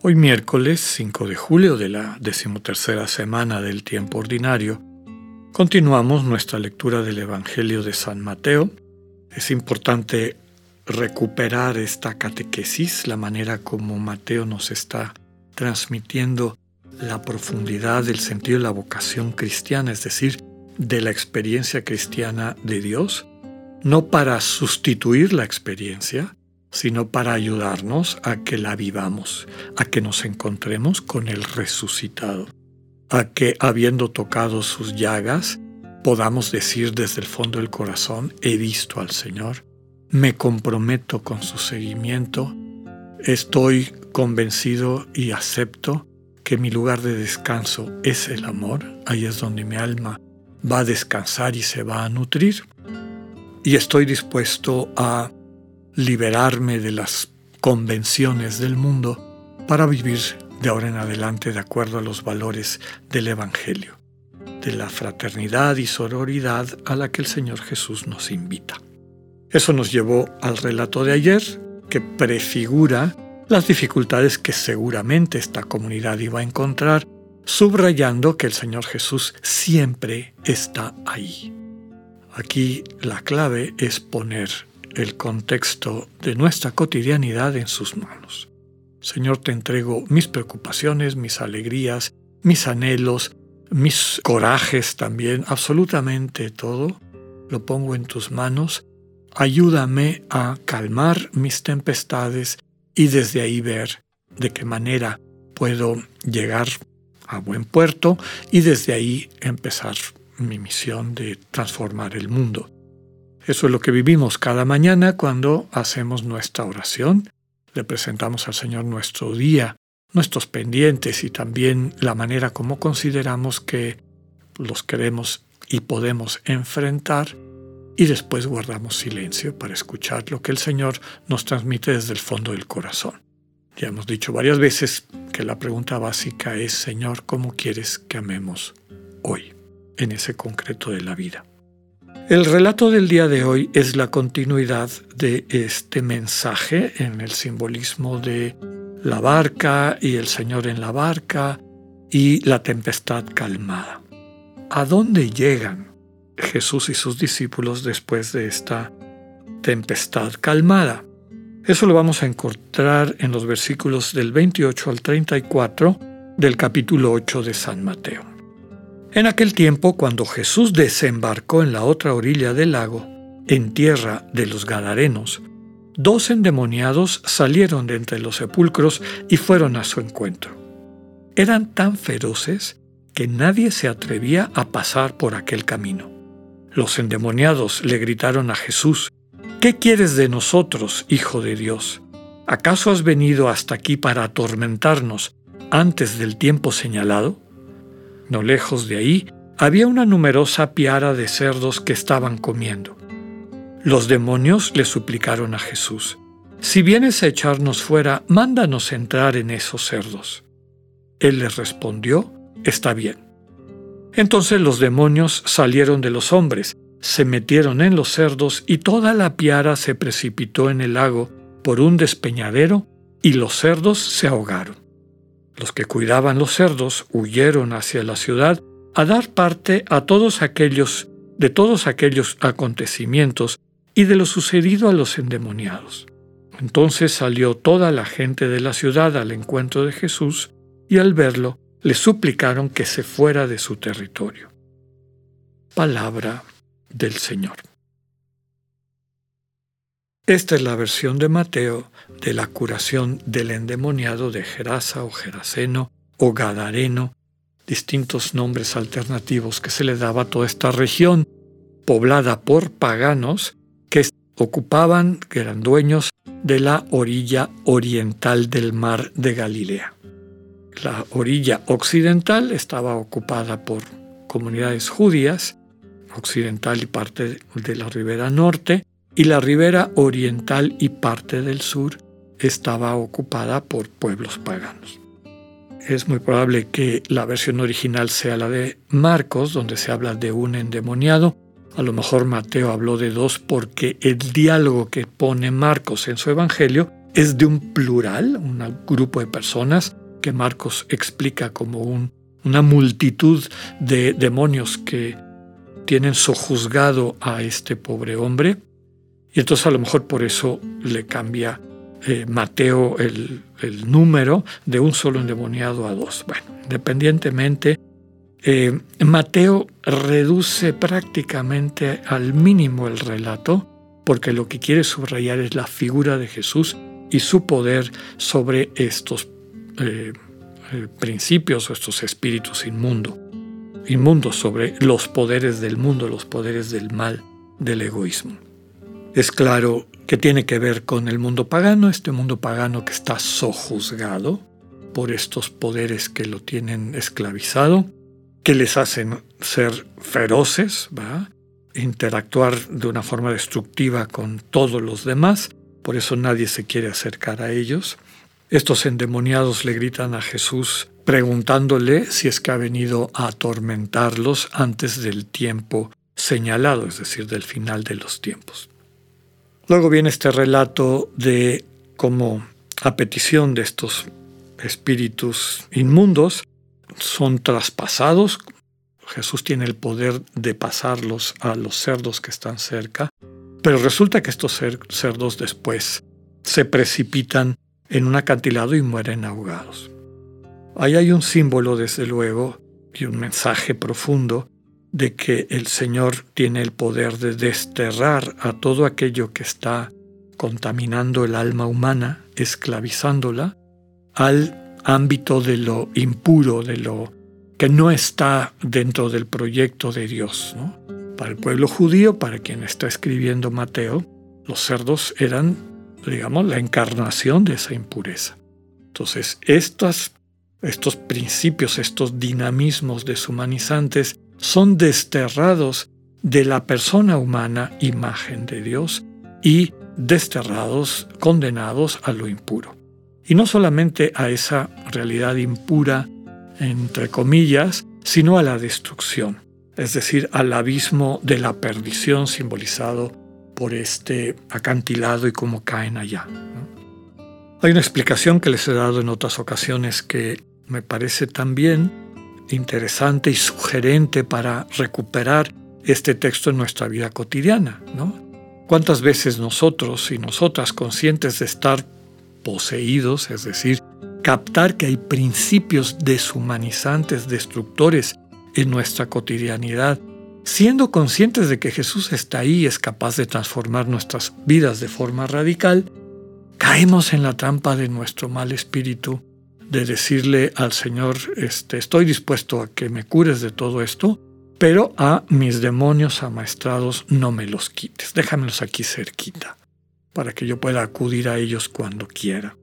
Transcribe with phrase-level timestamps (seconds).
[0.00, 4.80] Hoy miércoles 5 de julio de la decimotercera semana del tiempo ordinario,
[5.52, 8.70] continuamos nuestra lectura del Evangelio de San Mateo.
[9.32, 10.36] Es importante
[10.86, 15.14] recuperar esta catequesis, la manera como Mateo nos está
[15.56, 16.56] transmitiendo
[17.00, 20.44] la profundidad del sentido de la vocación cristiana, es decir,
[20.76, 23.26] de la experiencia cristiana de Dios
[23.82, 26.36] no para sustituir la experiencia,
[26.70, 32.46] sino para ayudarnos a que la vivamos, a que nos encontremos con el resucitado,
[33.08, 35.58] a que habiendo tocado sus llagas,
[36.04, 39.64] podamos decir desde el fondo del corazón, he visto al Señor,
[40.10, 42.54] me comprometo con su seguimiento,
[43.20, 46.06] estoy convencido y acepto
[46.44, 50.18] que mi lugar de descanso es el amor, ahí es donde mi alma
[50.70, 52.64] va a descansar y se va a nutrir
[53.64, 55.30] y estoy dispuesto a
[55.98, 57.28] liberarme de las
[57.60, 59.18] convenciones del mundo
[59.66, 60.20] para vivir
[60.62, 62.78] de ahora en adelante de acuerdo a los valores
[63.10, 63.98] del Evangelio,
[64.62, 68.80] de la fraternidad y sororidad a la que el Señor Jesús nos invita.
[69.50, 71.42] Eso nos llevó al relato de ayer,
[71.90, 73.16] que prefigura
[73.48, 77.08] las dificultades que seguramente esta comunidad iba a encontrar,
[77.44, 81.52] subrayando que el Señor Jesús siempre está ahí.
[82.34, 84.67] Aquí la clave es poner
[84.98, 88.48] el contexto de nuestra cotidianidad en sus manos.
[89.00, 93.36] Señor, te entrego mis preocupaciones, mis alegrías, mis anhelos,
[93.70, 97.00] mis corajes también, absolutamente todo,
[97.48, 98.84] lo pongo en tus manos.
[99.36, 102.58] Ayúdame a calmar mis tempestades
[102.94, 104.02] y desde ahí ver
[104.36, 105.20] de qué manera
[105.54, 106.66] puedo llegar
[107.28, 108.18] a buen puerto
[108.50, 109.94] y desde ahí empezar
[110.38, 112.68] mi misión de transformar el mundo.
[113.48, 117.30] Eso es lo que vivimos cada mañana cuando hacemos nuestra oración,
[117.72, 119.76] le presentamos al Señor nuestro día,
[120.12, 123.96] nuestros pendientes y también la manera como consideramos que
[124.58, 127.36] los queremos y podemos enfrentar
[127.96, 132.52] y después guardamos silencio para escuchar lo que el Señor nos transmite desde el fondo
[132.52, 133.22] del corazón.
[133.78, 138.74] Ya hemos dicho varias veces que la pregunta básica es, Señor, ¿cómo quieres que amemos
[139.22, 139.54] hoy?
[139.98, 141.44] en ese concreto de la vida.
[142.28, 148.18] El relato del día de hoy es la continuidad de este mensaje en el simbolismo
[148.18, 148.54] de
[149.02, 151.58] la barca y el Señor en la barca
[152.10, 154.02] y la tempestad calmada.
[154.68, 155.92] ¿A dónde llegan
[156.36, 158.92] Jesús y sus discípulos después de esta
[159.62, 161.06] tempestad calmada?
[161.64, 165.98] Eso lo vamos a encontrar en los versículos del 28 al 34
[166.36, 168.37] del capítulo 8 de San Mateo.
[169.12, 173.06] En aquel tiempo, cuando Jesús desembarcó en la otra orilla del lago,
[173.46, 175.40] en tierra de los Gadarenos,
[175.96, 180.56] dos endemoniados salieron de entre los sepulcros y fueron a su encuentro.
[181.36, 182.80] Eran tan feroces
[183.14, 186.10] que nadie se atrevía a pasar por aquel camino.
[186.70, 189.10] Los endemoniados le gritaron a Jesús,
[189.60, 192.02] ¿Qué quieres de nosotros, Hijo de Dios?
[192.46, 195.34] ¿Acaso has venido hasta aquí para atormentarnos
[195.70, 197.40] antes del tiempo señalado?
[198.28, 202.96] No lejos de ahí había una numerosa piara de cerdos que estaban comiendo.
[203.82, 206.18] Los demonios le suplicaron a Jesús,
[206.60, 210.44] Si vienes a echarnos fuera, mándanos entrar en esos cerdos.
[211.20, 212.32] Él les respondió,
[212.64, 213.28] Está bien.
[214.12, 219.36] Entonces los demonios salieron de los hombres, se metieron en los cerdos y toda la
[219.36, 221.30] piara se precipitó en el lago
[221.62, 222.86] por un despeñadero
[223.22, 224.87] y los cerdos se ahogaron.
[225.58, 228.62] Los que cuidaban los cerdos huyeron hacia la ciudad
[228.94, 231.08] a dar parte a todos aquellos
[231.38, 233.60] de todos aquellos acontecimientos
[233.94, 236.06] y de lo sucedido a los endemoniados.
[236.58, 240.50] Entonces salió toda la gente de la ciudad al encuentro de Jesús
[240.88, 244.48] y al verlo le suplicaron que se fuera de su territorio.
[245.74, 246.42] Palabra
[246.88, 247.67] del Señor.
[250.28, 251.90] Esta es la versión de Mateo
[252.20, 257.14] de la curación del endemoniado de Gerasa o Geraseno o Gadareno,
[257.66, 261.26] distintos nombres alternativos que se le daba a toda esta región,
[261.86, 263.56] poblada por paganos
[263.88, 266.10] que ocupaban, que eran dueños
[266.42, 269.94] de la orilla oriental del mar de Galilea.
[270.84, 273.82] la orilla occidental estaba ocupada por
[274.26, 275.56] comunidades judías,
[276.14, 278.84] occidental y parte de la ribera norte,
[279.18, 281.98] y la ribera oriental y parte del sur
[282.38, 285.00] estaba ocupada por pueblos paganos.
[285.88, 290.30] Es muy probable que la versión original sea la de Marcos, donde se habla de
[290.30, 291.36] un endemoniado.
[291.76, 296.30] A lo mejor Mateo habló de dos porque el diálogo que pone Marcos en su
[296.30, 302.08] Evangelio es de un plural, un grupo de personas que Marcos explica como
[302.44, 303.44] una multitud
[303.80, 305.16] de demonios que
[305.86, 308.58] tienen sojuzgado a este pobre hombre.
[309.32, 311.60] Y entonces a lo mejor por eso le cambia
[312.06, 313.42] eh, Mateo el,
[313.86, 316.24] número de un solo endemoniado a dos.
[316.26, 317.80] Bueno, independientemente,
[318.42, 323.68] eh, Mateo reduce prácticamente al mínimo el relato
[324.04, 326.76] porque lo que quiere subrayar es la figura de Jesús
[327.10, 329.28] y su poder sobre estos
[329.80, 330.12] eh,
[330.98, 333.14] principios o estos espíritus inmundos,
[333.86, 337.22] inmundos sobre los poderes del mundo, los poderes del mal,
[337.58, 338.47] del egoísmo.
[339.14, 343.18] Es claro que tiene que ver con el mundo pagano, este mundo pagano que está
[343.18, 344.40] sojuzgado
[344.94, 347.86] por estos poderes que lo tienen esclavizado,
[348.42, 350.88] que les hacen ser feroces,
[351.74, 355.50] interactuar de una forma destructiva con todos los demás,
[355.82, 357.98] por eso nadie se quiere acercar a ellos.
[358.50, 365.02] Estos endemoniados le gritan a Jesús preguntándole si es que ha venido a atormentarlos antes
[365.02, 368.68] del tiempo señalado, es decir, del final de los tiempos.
[369.68, 371.66] Luego viene este relato de
[371.98, 372.46] cómo
[372.80, 374.06] a petición de estos
[374.62, 376.42] espíritus inmundos
[376.96, 378.38] son traspasados.
[379.06, 383.10] Jesús tiene el poder de pasarlos a los cerdos que están cerca,
[383.62, 386.02] pero resulta que estos cerdos después
[386.44, 387.56] se precipitan
[387.90, 389.90] en un acantilado y mueren ahogados.
[390.76, 392.58] Ahí hay un símbolo, desde luego,
[392.94, 394.48] y un mensaje profundo
[394.98, 399.92] de que el Señor tiene el poder de desterrar a todo aquello que está
[400.36, 403.56] contaminando el alma humana, esclavizándola,
[404.12, 407.12] al ámbito de lo impuro, de lo
[407.56, 410.56] que no está dentro del proyecto de Dios.
[411.16, 414.04] Para el pueblo judío, para quien está escribiendo Mateo,
[414.46, 415.56] los cerdos eran,
[416.04, 418.36] digamos, la encarnación de esa impureza.
[418.88, 420.10] Entonces, estos
[421.06, 425.90] principios, estos dinamismos deshumanizantes, son desterrados
[426.22, 429.04] de la persona humana, imagen de Dios,
[429.42, 432.76] y desterrados, condenados a lo impuro.
[433.24, 436.08] Y no solamente a esa realidad impura,
[436.58, 439.42] entre comillas, sino a la destrucción,
[439.76, 443.12] es decir, al abismo de la perdición simbolizado
[443.54, 446.26] por este acantilado y cómo caen allá.
[447.60, 451.90] Hay una explicación que les he dado en otras ocasiones que me parece también
[452.50, 455.52] interesante y sugerente para recuperar
[455.84, 458.14] este texto en nuestra vida cotidiana, ¿no?
[458.66, 461.86] ¿Cuántas veces nosotros y nosotras conscientes de estar
[462.44, 463.82] poseídos, es decir,
[464.22, 468.16] captar que hay principios deshumanizantes, destructores
[468.54, 469.98] en nuestra cotidianidad,
[470.44, 474.88] siendo conscientes de que Jesús está ahí y es capaz de transformar nuestras vidas de
[474.88, 475.90] forma radical,
[476.58, 479.22] caemos en la trampa de nuestro mal espíritu
[479.70, 484.20] de decirle al Señor, este, estoy dispuesto a que me cures de todo esto,
[484.58, 489.56] pero a mis demonios amaestrados no me los quites, déjamelos aquí cerquita,
[490.12, 492.56] para que yo pueda acudir a ellos cuando quiera.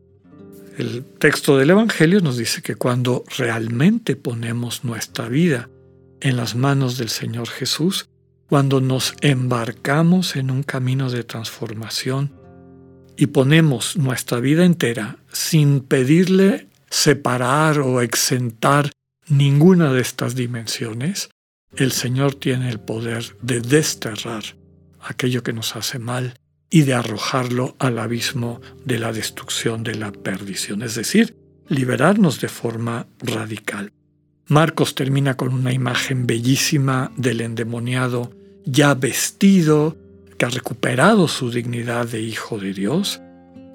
[0.77, 5.69] El texto del Evangelio nos dice que cuando realmente ponemos nuestra vida
[6.19, 8.09] en las manos del Señor Jesús,
[8.49, 12.33] cuando nos embarcamos en un camino de transformación
[13.17, 18.91] y ponemos nuestra vida entera sin pedirle separar o exentar
[19.27, 21.29] ninguna de estas dimensiones,
[21.75, 24.43] el Señor tiene el poder de desterrar
[25.01, 26.39] aquello que nos hace mal
[26.69, 31.35] y de arrojarlo al abismo de la destrucción, de la perdición, es decir,
[31.67, 33.91] liberarnos de forma radical.
[34.47, 38.31] Marcos termina con una imagen bellísima del endemoniado
[38.65, 39.97] ya vestido,
[40.37, 43.21] que ha recuperado su dignidad de hijo de Dios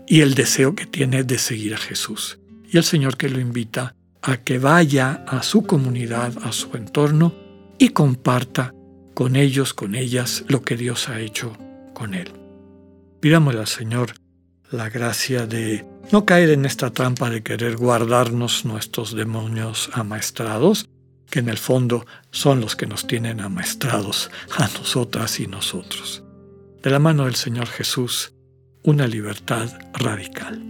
[0.06, 2.38] y el deseo que tiene de seguir a Jesús
[2.70, 7.34] y el Señor que lo invita a que vaya a su comunidad, a su entorno
[7.78, 8.74] y comparta
[9.14, 11.56] con ellos, con ellas, lo que Dios ha hecho
[11.94, 12.32] con él.
[13.20, 14.14] Pidámosle al Señor
[14.70, 20.88] la gracia de no caer en esta trampa de querer guardarnos nuestros demonios amaestrados,
[21.28, 26.22] que en el fondo son los que nos tienen amaestrados a nosotras y nosotros.
[26.82, 28.32] De la mano del Señor Jesús,
[28.82, 30.69] una libertad radical.